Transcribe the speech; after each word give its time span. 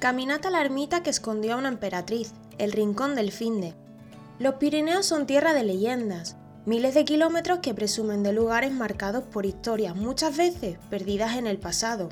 Caminata 0.00 0.48
a 0.48 0.50
la 0.50 0.62
ermita 0.62 1.02
que 1.02 1.10
escondió 1.10 1.52
a 1.52 1.56
una 1.56 1.68
emperatriz, 1.68 2.32
el 2.56 2.72
rincón 2.72 3.14
del 3.14 3.30
Finde. 3.32 3.74
Los 4.38 4.54
Pirineos 4.54 5.04
son 5.04 5.26
tierra 5.26 5.52
de 5.52 5.62
leyendas, 5.62 6.36
miles 6.64 6.94
de 6.94 7.04
kilómetros 7.04 7.58
que 7.58 7.74
presumen 7.74 8.22
de 8.22 8.32
lugares 8.32 8.72
marcados 8.72 9.24
por 9.24 9.44
historias 9.44 9.94
muchas 9.94 10.38
veces 10.38 10.78
perdidas 10.88 11.36
en 11.36 11.46
el 11.46 11.58
pasado. 11.58 12.08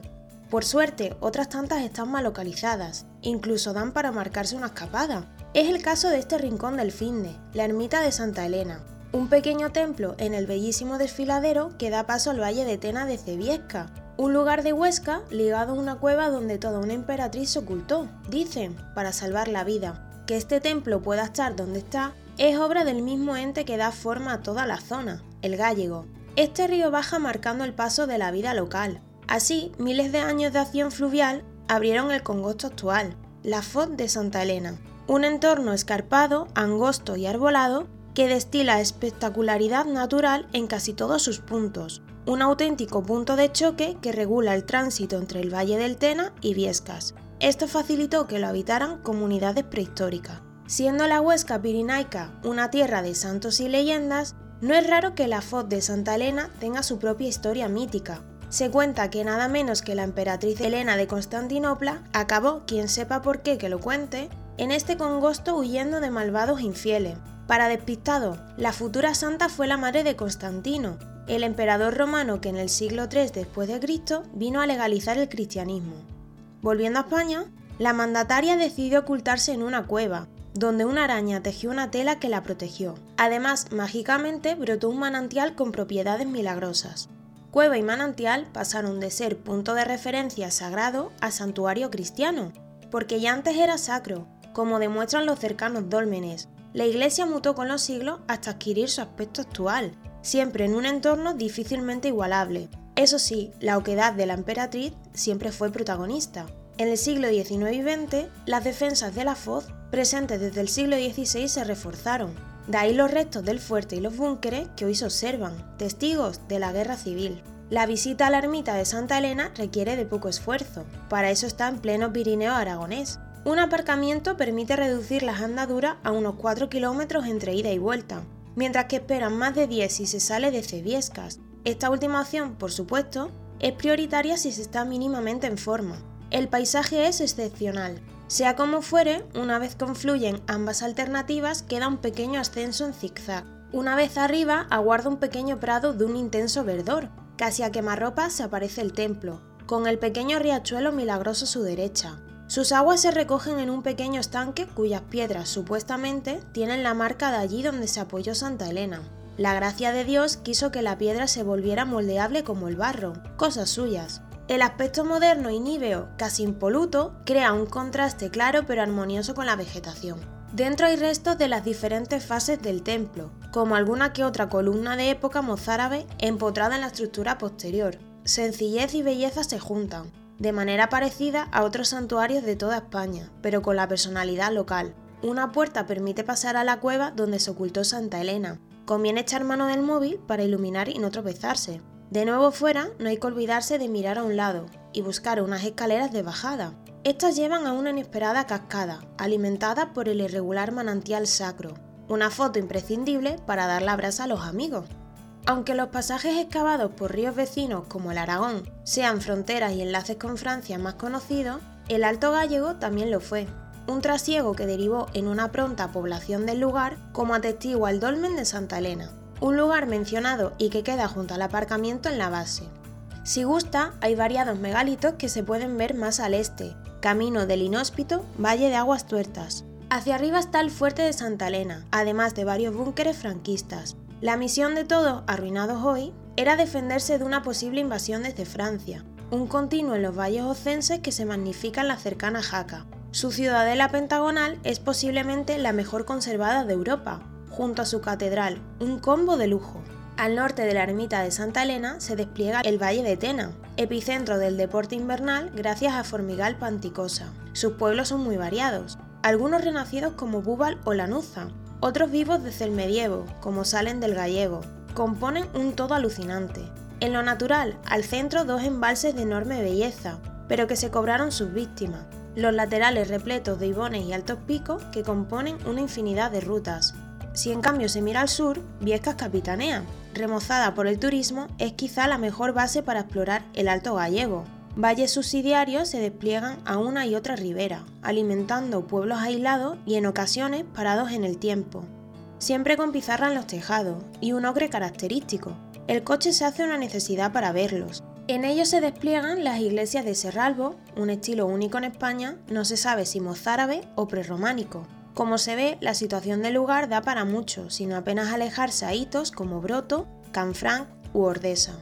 Por 0.51 0.67
suerte, 0.67 1.17
otras 1.21 1.49
tantas 1.49 1.83
están 1.83 2.11
mal 2.11 2.25
localizadas, 2.25 3.07
incluso 3.23 3.73
dan 3.73 3.95
para 3.95 4.13
marcarse 4.13 4.55
una 4.55 4.67
escapada. 4.67 5.35
Es 5.55 5.71
el 5.71 5.81
caso 5.81 6.11
de 6.11 6.19
este 6.19 6.37
rincón 6.37 6.77
del 6.77 6.93
Finde, 6.93 7.35
la 7.55 7.65
ermita 7.65 8.03
de 8.03 8.13
Santa 8.13 8.45
Elena, 8.45 8.85
un 9.13 9.29
pequeño 9.29 9.73
templo 9.73 10.15
en 10.19 10.35
el 10.35 10.47
bellísimo 10.47 10.99
desfiladero 10.99 11.71
que 11.79 11.89
da 11.89 12.05
paso 12.05 12.33
al 12.33 12.41
valle 12.43 12.67
de 12.67 12.77
Tena 12.77 13.07
de 13.07 13.17
Cebiesca, 13.17 13.91
un 14.19 14.33
lugar 14.33 14.65
de 14.65 14.73
Huesca 14.73 15.23
ligado 15.31 15.73
a 15.73 15.77
una 15.77 15.95
cueva 15.95 16.29
donde 16.29 16.59
toda 16.59 16.81
una 16.81 16.93
emperatriz 16.93 17.51
se 17.51 17.61
ocultó, 17.61 18.09
dicen, 18.29 18.77
para 18.95 19.13
salvar 19.13 19.47
la 19.47 19.63
vida. 19.63 20.11
Que 20.27 20.37
este 20.37 20.61
templo 20.61 21.01
pueda 21.01 21.23
estar 21.23 21.55
donde 21.55 21.79
está 21.79 22.15
es 22.37 22.59
obra 22.59 22.85
del 22.85 23.01
mismo 23.01 23.37
ente 23.37 23.65
que 23.65 23.77
da 23.77 23.93
forma 23.93 24.33
a 24.35 24.43
toda 24.43 24.67
la 24.67 24.81
zona, 24.81 25.23
el 25.41 25.57
gallego. 25.57 26.05
Este 26.35 26.67
río 26.67 26.91
baja 26.91 27.21
marcando 27.21 27.63
el 27.65 27.75
paso 27.75 28.09
de 28.09 28.19
la 28.19 28.33
vida 28.33 28.55
local. 28.55 29.01
Así, 29.29 29.71
miles 29.79 30.11
de 30.11 30.19
años 30.19 30.53
de 30.53 30.59
acción 30.59 30.91
fluvial 30.91 31.45
abrieron 31.69 32.11
el 32.11 32.25
congosto 32.25 32.67
actual, 32.67 33.17
la 33.45 33.63
Foz 33.63 33.97
de 33.97 34.09
Santa 34.09 34.43
Elena, 34.43 34.79
un 35.07 35.25
entorno 35.25 35.73
escarpado, 35.73 36.49
angosto 36.57 37.15
y 37.15 37.27
arbolado 37.27 37.87
que 38.19 38.27
destila 38.27 38.81
espectacularidad 38.81 39.85
natural 39.85 40.49
en 40.53 40.67
casi 40.67 40.93
todos 40.93 41.23
sus 41.23 41.39
puntos, 41.39 42.03
un 42.27 42.43
auténtico 42.43 43.05
punto 43.05 43.37
de 43.37 43.53
choque 43.53 43.97
que 44.03 44.11
regula 44.11 44.57
el 44.57 44.65
tránsito 44.65 45.19
entre 45.19 45.41
el 45.41 45.55
Valle 45.55 45.79
del 45.79 45.99
Tena 45.99 46.33
y 46.41 46.53
Viescas. 46.53 47.15
Esto 47.39 47.69
facilitó 47.69 48.27
que 48.27 48.41
lo 48.41 48.49
habitaran 48.49 48.99
comunidades 49.03 49.63
prehistóricas. 49.63 50.41
Siendo 50.67 51.07
la 51.07 51.21
Huesca 51.21 51.63
Pirinaica 51.63 52.33
una 52.43 52.73
tierra 52.73 53.03
de 53.03 53.15
santos 53.15 53.61
y 53.61 53.69
leyendas, 53.69 54.35
no 54.61 54.75
es 54.75 54.85
raro 54.85 55.15
que 55.15 55.29
la 55.29 55.41
Foz 55.41 55.69
de 55.69 55.81
Santa 55.81 56.17
Elena 56.17 56.51
tenga 56.59 56.83
su 56.83 56.99
propia 56.99 57.29
historia 57.29 57.69
mítica. 57.69 58.25
Se 58.49 58.69
cuenta 58.69 59.11
que 59.11 59.23
nada 59.23 59.47
menos 59.47 59.81
que 59.81 59.95
la 59.95 60.03
emperatriz 60.03 60.61
Elena 60.61 60.97
de 60.97 61.07
Constantinopla 61.07 62.03
acabó, 62.13 62.65
quien 62.67 62.89
sepa 62.89 63.23
por 63.23 63.43
qué 63.43 63.59
que 63.59 63.69
lo 63.69 63.79
cuente, 63.79 64.29
en 64.57 64.73
este 64.73 64.97
congosto 64.97 65.57
huyendo 65.57 66.01
de 66.01 66.11
malvados 66.11 66.61
infieles. 66.61 67.17
Para 67.49 67.69
despistado, 67.69 68.37
la 68.59 68.75
futura 68.75 69.15
santa 69.15 69.49
fue 69.49 69.67
la 69.67 69.79
madre 69.79 70.05
de 70.05 70.17
Constantino, 70.17 70.99
el 71.29 71.43
emperador 71.43 71.97
romano 71.97 72.43
que 72.43 72.51
en 72.51 72.59
el 72.59 72.69
siglo 72.69 73.09
III 73.11 73.31
después 73.33 73.69
de 73.69 73.81
Cristo 73.81 74.25
vino 74.35 74.61
a 74.61 74.67
legalizar 74.67 75.17
el 75.17 75.31
cristianismo. 75.31 75.95
Volviendo 76.61 76.99
a 76.99 77.03
España, 77.05 77.47
la 77.79 77.95
mandataria 77.95 78.59
decidió 78.59 79.01
ocultarse 79.01 79.53
en 79.53 79.63
una 79.63 79.87
cueva, 79.87 80.29
donde 80.53 80.85
una 80.85 81.05
araña 81.05 81.43
tejió 81.43 81.71
una 81.71 81.91
tela 81.91 82.19
que 82.19 82.29
la 82.29 82.43
protegió. 82.43 82.97
Además, 83.17 83.73
mágicamente 83.73 84.55
brotó 84.55 84.91
un 84.91 84.99
manantial 84.99 85.55
con 85.55 85.73
propiedades 85.73 86.27
milagrosas. 86.27 87.09
Cueva 87.51 87.79
y 87.79 87.83
manantial 87.83 88.47
pasaron 88.53 89.01
de 89.01 89.11
ser 89.11 89.39
punto 89.39 89.73
de 89.73 89.87
referencia 89.87 90.51
sagrado 90.51 91.13
a 91.23 91.31
santuario 91.31 91.91
cristiano, 91.91 92.53
porque 92.91 93.21
ya 93.21 93.33
antes 93.33 93.57
era 93.57 93.79
sacro, 93.79 94.27
como 94.53 94.79
demuestran 94.79 95.25
los 95.25 95.39
cercanos 95.39 95.89
dólmenes. 95.89 96.51
La 96.75 96.85
iglesia 96.85 97.25
mutó 97.25 97.55
con 97.55 97.69
los 97.69 97.83
siglos 97.83 98.21
hasta 98.29 98.51
adquirir 98.51 98.91
su 98.91 99.01
aspecto 99.01 99.41
actual, 99.41 99.93
siempre 100.23 100.67
en 100.67 100.75
un 100.75 100.85
entorno 100.85 101.35
difícilmente 101.35 102.09
igualable. 102.09 102.69
Eso 102.95 103.19
sí, 103.19 103.53
la 103.61 103.79
oquedad 103.79 104.13
de 104.13 104.27
la 104.27 104.35
emperatriz 104.35 104.93
siempre 105.15 105.53
fue 105.53 105.73
protagonista. 105.73 106.47
En 106.77 106.89
el 106.89 106.99
siglo 106.99 107.29
XIX 107.29 107.73
y 107.73 107.83
XX, 107.83 108.27
las 108.45 108.65
defensas 108.65 109.15
de 109.15 109.25
la 109.25 109.35
Foz, 109.35 109.67
presentes 109.91 110.41
desde 110.41 110.61
el 110.61 110.69
siglo 110.69 110.97
XVI, 110.97 111.49
se 111.49 111.65
reforzaron. 111.65 112.35
De 112.67 112.77
ahí 112.77 112.93
los 112.93 113.11
restos 113.11 113.45
del 113.45 113.61
fuerte 113.61 113.97
y 113.97 114.01
los 114.01 114.17
búnkeres 114.17 114.69
que 114.77 114.85
hoy 114.85 114.95
se 114.95 115.07
observan, 115.07 115.77
testigos 115.79 116.47
de 116.49 116.59
la 116.59 116.73
guerra 116.73 116.97
civil. 116.97 117.43
La 117.71 117.87
visita 117.87 118.27
a 118.27 118.31
la 118.31 118.39
ermita 118.39 118.75
de 118.75 118.85
Santa 118.85 119.19
Elena 119.19 119.53
requiere 119.57 119.97
de 119.97 120.07
poco 120.07 120.29
esfuerzo, 120.29 120.85
para 121.09 121.31
eso 121.31 121.47
está 121.47 121.69
en 121.69 121.79
pleno 121.79 122.13
Pirineo 122.13 122.55
aragonés. 122.55 123.19
Un 123.49 123.59
aparcamiento 123.59 124.37
permite 124.37 124.77
reducir 124.77 125.23
las 125.23 125.41
andaduras 125.41 125.97
a 126.05 126.13
unos 126.13 126.35
4 126.35 126.69
kilómetros 126.69 127.25
entre 127.25 127.55
ida 127.55 127.71
y 127.71 127.79
vuelta, 127.79 128.25
mientras 128.57 128.85
que 128.85 128.97
esperan 128.97 129.39
más 129.39 129.55
de 129.55 129.67
10 129.67 129.91
si 129.91 130.07
se 130.07 130.21
sale 130.21 130.51
de 130.51 130.63
Cebiescas. 130.63 131.41
Esta 131.65 131.89
última 131.89 132.21
opción, 132.21 132.57
por 132.57 132.73
supuesto, 132.73 133.31
es 133.59 133.73
prioritaria 133.73 134.37
si 134.37 134.53
se 134.53 134.61
está 134.61 134.85
mínimamente 134.85 135.47
en 135.47 135.57
forma. 135.57 135.97
El 136.31 136.49
paisaje 136.49 137.07
es 137.07 137.23
excepcional. 137.23 138.03
Sea 138.27 138.55
como 138.55 138.83
fuere, 138.83 139.25
una 139.35 139.59
vez 139.59 139.77
confluyen 139.77 140.43
ambas 140.47 140.83
alternativas 140.83 141.63
queda 141.63 141.89
un 141.89 141.97
pequeño 141.97 142.41
ascenso 142.41 142.85
en 142.85 142.93
zigzag. 142.93 143.47
Una 143.73 143.97
vez 143.97 144.19
arriba 144.19 144.67
aguarda 144.69 145.09
un 145.09 145.17
pequeño 145.17 145.59
prado 145.59 145.95
de 145.95 146.05
un 146.05 146.17
intenso 146.17 146.65
verdor. 146.65 147.09
Casi 147.39 147.63
a 147.63 147.73
quemarropa 147.73 148.29
se 148.29 148.43
aparece 148.43 148.83
el 148.83 148.93
templo, 148.93 149.41
con 149.65 149.87
el 149.87 149.99
pequeño 149.99 150.39
riachuelo 150.39 150.93
milagroso 150.93 151.47
a 151.47 151.49
su 151.49 151.63
derecha. 151.63 152.21
Sus 152.49 152.73
aguas 152.73 153.03
se 153.03 153.11
recogen 153.11 153.59
en 153.59 153.69
un 153.69 153.83
pequeño 153.83 154.19
estanque 154.21 154.67
cuyas 154.67 155.03
piedras 155.03 155.51
supuestamente 155.51 156.41
tienen 156.53 156.83
la 156.83 156.95
marca 156.95 157.31
de 157.31 157.37
allí 157.37 157.63
donde 157.63 157.89
se 157.89 158.01
apoyó 158.01 158.35
Santa 158.35 158.71
Elena. 158.71 159.03
La 159.37 159.53
gracia 159.53 159.93
de 159.93 160.05
Dios 160.05 160.39
quiso 160.39 160.73
que 160.73 160.81
la 160.81 160.97
piedra 160.97 161.29
se 161.29 161.43
volviera 161.43 161.85
moldeable 161.85 162.45
como 162.45 162.69
el 162.69 162.77
barro, 162.77 163.13
cosas 163.37 163.69
suyas. 163.69 164.23
El 164.49 164.63
aspecto 164.63 165.05
moderno 165.05 165.51
y 165.51 165.61
níveo, 165.61 166.09
casi 166.17 166.43
impoluto, 166.43 167.15
crea 167.27 167.53
un 167.53 167.67
contraste 167.67 168.31
claro 168.31 168.65
pero 168.67 168.81
armonioso 168.81 169.35
con 169.35 169.45
la 169.45 169.55
vegetación. 169.55 170.19
Dentro 170.55 170.87
hay 170.87 170.97
restos 170.97 171.37
de 171.37 171.49
las 171.49 171.67
diferentes 171.67 172.25
fases 172.25 172.63
del 172.63 172.83
templo, 172.83 173.31
como 173.53 173.77
alguna 173.77 174.15
que 174.15 174.25
otra 174.25 174.49
columna 174.49 174.97
de 174.97 175.11
época 175.11 175.43
mozárabe 175.43 176.07
empotrada 176.19 176.77
en 176.77 176.81
la 176.81 176.87
estructura 176.87 177.37
posterior. 177.37 177.99
Sencillez 178.25 178.95
y 178.95 179.03
belleza 179.03 179.45
se 179.45 179.59
juntan, 179.59 180.11
de 180.39 180.53
manera 180.53 180.89
parecida 180.89 181.49
a 181.53 181.65
otros 181.65 181.89
santuarios 181.89 182.45
de 182.45 182.57
toda 182.57 182.79
España, 182.79 183.31
pero 183.43 183.63
con 183.63 183.77
la 183.77 183.89
personalidad 183.89 184.53
local. 184.53 184.95
Una 185.23 185.51
puerta 185.51 185.87
permite 185.87 186.23
pasar 186.23 186.57
a 186.57 186.65
la 186.65 186.79
cueva 186.79 187.11
donde 187.11 187.41
se 187.41 187.51
ocultó 187.51 187.83
Santa 187.83 188.21
Elena. 188.21 188.61
Conviene 188.85 189.21
echar 189.23 189.43
mano 189.45 189.67
del 189.67 189.83
móvil 189.83 190.21
para 190.27 190.45
iluminar 190.45 190.89
y 190.89 190.99
no 190.99 191.11
tropezarse. 191.11 191.81
De 192.11 192.25
nuevo 192.25 192.53
fuera, 192.53 192.89
no 192.99 193.09
hay 193.09 193.19
que 193.19 193.27
olvidarse 193.27 193.79
de 193.79 193.89
mirar 193.89 194.19
a 194.19 194.23
un 194.23 194.37
lado 194.37 194.67
y 194.93 195.03
buscar 195.03 195.43
unas 195.43 195.65
escaleras 195.65 196.13
de 196.13 196.23
bajada. 196.23 196.73
Estas 197.05 197.37
llevan 197.37 197.67
a 197.67 197.73
una 197.73 197.91
inesperada 197.91 198.47
cascada, 198.47 199.01
alimentada 199.19 199.93
por 199.93 200.09
el 200.09 200.21
irregular 200.21 200.73
manantial 200.73 201.27
sacro. 201.27 201.75
Una 202.09 202.31
foto 202.31 202.59
imprescindible 202.59 203.37
para 203.45 203.67
dar 203.67 203.83
la 203.83 203.97
brasa 203.97 204.25
a 204.25 204.27
los 204.29 204.41
amigos. 204.41 204.87
Aunque 205.49 205.75
los 205.75 205.89
pasajes 205.89 206.37
excavados 206.37 206.91
por 206.91 207.15
ríos 207.15 207.35
vecinos 207.35 207.85
como 207.89 208.13
el 208.13 208.19
Aragón 208.19 208.69
sean 208.85 209.23
fronteras 209.23 209.73
y 209.73 209.81
enlaces 209.81 210.19
con 210.19 210.37
Francia 210.37 210.79
más 210.79 210.97
conocidos, 210.97 211.63
el 211.89 212.05
Alto 212.05 212.33
Gallego 212.33 212.75
también 212.75 213.11
lo 213.11 213.19
fue, 213.19 213.47
un 213.87 214.03
trasiego 214.03 214.53
que 214.53 214.67
derivó 214.67 215.07
en 215.15 215.27
una 215.27 215.51
pronta 215.51 215.91
población 215.91 216.45
del 216.45 216.61
lugar 216.61 216.99
como 217.13 217.35
atestigua 217.35 217.91
el 217.91 217.99
dolmen 217.99 218.37
de 218.37 218.45
Santa 218.45 218.77
Elena, 218.77 219.11
un 219.41 219.57
lugar 219.57 219.87
mencionado 219.87 220.53
y 220.59 220.69
que 220.69 220.83
queda 220.83 221.09
junto 221.09 221.33
al 221.33 221.41
aparcamiento 221.41 222.11
en 222.11 222.19
la 222.19 222.29
base. 222.29 222.65
Si 223.25 223.43
gusta, 223.43 223.95
hay 224.03 224.15
variados 224.15 224.59
megalitos 224.59 225.15
que 225.15 225.31
se 225.31 225.43
pueden 225.43 225.79
ver 225.79 225.95
más 225.95 226.21
al 226.21 226.35
este, 226.35 226.77
camino 227.01 227.47
del 227.47 227.63
inhóspito 227.63 228.23
Valle 228.37 228.69
de 228.69 228.77
Aguas 228.77 229.07
Tuertas. 229.07 229.65
Hacia 229.89 230.15
arriba 230.15 230.41
está 230.41 230.61
el 230.61 230.71
fuerte 230.71 231.01
de 231.01 231.15
Santa 231.15 231.49
Elena, 231.49 231.87
además 231.91 232.35
de 232.35 232.45
varios 232.45 232.75
búnkeres 232.75 233.17
franquistas, 233.17 233.97
la 234.21 234.37
misión 234.37 234.75
de 234.75 234.85
todos, 234.85 235.23
arruinados 235.29 235.85
hoy, 235.85 236.13
era 236.37 236.57
defenderse 236.57 237.19
de 237.19 237.25
una 237.25 237.43
posible 237.43 237.81
invasión 237.81 238.25
desde 238.25 238.47
Francia, 238.47 239.05
un 239.31 239.47
continuo 239.47 239.95
en 239.95 240.03
los 240.03 240.17
valles 240.17 240.43
ocenses 240.43 240.99
que 240.99 241.13
se 241.13 241.25
magnifica 241.25 241.83
en 241.83 241.89
la 241.89 241.97
cercana 241.97 242.43
Jaca. 242.43 242.87
Su 243.13 243.31
ciudadela 243.31 243.91
pentagonal 243.91 244.59
es 244.65 244.81
posiblemente 244.81 245.57
la 245.59 245.73
mejor 245.73 246.05
conservada 246.05 246.65
de 246.65 246.75
Europa, 246.75 247.21
junto 247.49 247.83
a 247.83 247.87
su 247.87 248.01
catedral, 248.01 248.61
un 248.81 248.99
combo 248.99 249.37
de 249.37 249.47
lujo. 249.47 249.83
Al 250.17 250.35
norte 250.35 250.63
de 250.63 250.75
la 250.75 250.83
ermita 250.83 251.23
de 251.23 251.31
Santa 251.31 251.63
Elena 251.63 252.01
se 252.01 252.17
despliega 252.17 252.61
el 252.63 252.83
Valle 252.83 253.05
de 253.05 253.17
Tena, 253.17 253.53
epicentro 253.77 254.37
del 254.39 254.57
deporte 254.57 254.97
invernal 254.97 255.53
gracias 255.55 255.95
a 255.95 256.03
Formigal 256.03 256.59
Panticosa. 256.59 257.33
Sus 257.53 257.75
pueblos 257.75 258.09
son 258.09 258.23
muy 258.23 258.37
variados, 258.37 258.99
algunos 259.23 259.65
renacidos 259.65 260.15
como 260.15 260.43
Búbal 260.43 260.81
o 260.85 260.93
Lanuza, 260.93 261.49
otros 261.81 262.11
vivos 262.11 262.43
desde 262.43 262.65
el 262.65 262.73
medievo, 262.73 263.25
como 263.41 263.65
salen 263.65 264.01
del 264.01 264.15
gallego, 264.15 264.63
componen 264.95 265.47
un 265.55 265.75
todo 265.75 265.95
alucinante. 265.95 266.61
En 267.01 267.13
lo 267.13 267.23
natural, 267.23 267.79
al 267.87 268.03
centro 268.03 268.45
dos 268.45 268.63
embalses 268.65 269.15
de 269.15 269.23
enorme 269.23 269.63
belleza, 269.63 270.19
pero 270.49 270.67
que 270.67 270.77
se 270.77 270.91
cobraron 270.91 271.31
sus 271.31 271.53
víctimas. 271.53 272.05
Los 272.35 272.53
laterales 272.53 273.09
repletos 273.09 273.61
de 273.61 273.69
ibones 273.69 274.05
y 274.05 274.13
altos 274.13 274.39
picos 274.47 274.83
que 274.93 275.03
componen 275.03 275.57
una 275.67 275.81
infinidad 275.81 276.31
de 276.31 276.41
rutas. 276.41 276.95
Si 277.33 277.53
en 277.53 277.61
cambio 277.61 277.89
se 277.89 278.03
mira 278.03 278.21
al 278.21 278.29
sur, 278.29 278.61
Viescas 278.81 279.15
Capitanea, 279.15 279.85
remozada 280.15 280.75
por 280.75 280.89
el 280.89 280.99
turismo, 280.99 281.47
es 281.59 281.75
quizá 281.75 282.09
la 282.09 282.19
mejor 282.19 282.53
base 282.53 282.83
para 282.83 283.01
explorar 283.01 283.45
el 283.55 283.69
Alto 283.69 283.95
Gallego. 283.95 284.45
Valles 284.81 285.11
subsidiarios 285.11 285.89
se 285.89 285.99
despliegan 285.99 286.61
a 286.65 286.79
una 286.79 287.05
y 287.05 287.17
otra 287.17 287.35
ribera, 287.35 287.85
alimentando 288.01 288.87
pueblos 288.87 289.19
aislados 289.19 289.77
y 289.85 289.97
en 289.97 290.07
ocasiones 290.07 290.63
parados 290.73 291.11
en 291.11 291.25
el 291.25 291.37
tiempo, 291.39 291.83
siempre 292.39 292.77
con 292.77 292.93
pizarra 292.93 293.27
en 293.27 293.35
los 293.35 293.49
tejados 293.49 294.05
y 294.21 294.35
un 294.35 294.45
ocre 294.45 294.71
característico. 294.71 295.57
El 295.89 296.05
coche 296.05 296.33
se 296.33 296.45
hace 296.45 296.63
una 296.63 296.79
necesidad 296.79 297.33
para 297.33 297.51
verlos. 297.51 298.05
En 298.29 298.45
ellos 298.45 298.69
se 298.69 298.81
despliegan 298.81 299.43
las 299.43 299.59
iglesias 299.59 300.05
de 300.05 300.15
Serralbo, 300.15 300.77
un 300.97 301.11
estilo 301.11 301.47
único 301.47 301.77
en 301.79 301.85
España, 301.85 302.37
no 302.49 302.65
se 302.65 302.77
sabe 302.77 303.05
si 303.05 303.19
mozárabe 303.19 303.81
o 303.97 304.07
prerrománico. 304.07 304.87
Como 305.13 305.39
se 305.39 305.57
ve, 305.57 305.79
la 305.81 305.95
situación 305.95 306.41
del 306.41 306.55
lugar 306.55 306.89
da 306.89 307.03
para 307.03 307.25
mucho, 307.25 307.69
sino 307.69 307.97
apenas 307.97 308.33
alejarse 308.33 308.87
a 308.87 308.95
hitos 308.95 309.33
como 309.33 309.61
Broto, 309.61 310.07
Canfranc 310.31 310.87
u 311.13 311.23
Ordesa. 311.23 311.81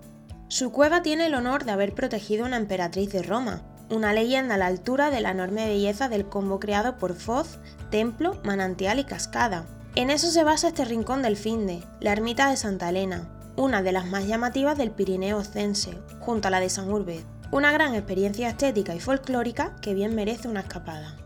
Su 0.48 0.70
cueva 0.70 1.02
tiene 1.02 1.26
el 1.26 1.34
honor 1.34 1.64
de 1.64 1.72
haber 1.72 1.92
protegido 1.92 2.46
una 2.46 2.56
emperatriz 2.56 3.10
de 3.10 3.22
Roma, 3.22 3.62
una 3.90 4.12
leyenda 4.12 4.54
a 4.54 4.58
la 4.58 4.66
altura 4.66 5.10
de 5.10 5.20
la 5.20 5.32
enorme 5.32 5.66
belleza 5.66 6.08
del 6.08 6.26
combo 6.26 6.60
creado 6.60 6.98
por 6.98 7.14
Foz, 7.14 7.58
templo, 7.90 8.40
manantial 8.44 9.00
y 9.00 9.04
cascada. 9.04 9.66
En 9.96 10.08
eso 10.08 10.30
se 10.30 10.44
basa 10.44 10.68
este 10.68 10.84
rincón 10.84 11.22
del 11.22 11.36
Finde, 11.36 11.82
la 11.98 12.12
ermita 12.12 12.48
de 12.48 12.56
Santa 12.56 12.90
Elena, 12.90 13.28
una 13.56 13.82
de 13.82 13.90
las 13.90 14.06
más 14.06 14.26
llamativas 14.28 14.78
del 14.78 14.92
Pirineo 14.92 15.38
Ocense, 15.38 15.98
junto 16.20 16.46
a 16.46 16.50
la 16.52 16.60
de 16.60 16.70
San 16.70 16.92
Urbez. 16.92 17.24
Una 17.50 17.72
gran 17.72 17.96
experiencia 17.96 18.48
estética 18.48 18.94
y 18.94 19.00
folclórica 19.00 19.74
que 19.80 19.94
bien 19.94 20.14
merece 20.14 20.46
una 20.46 20.60
escapada. 20.60 21.16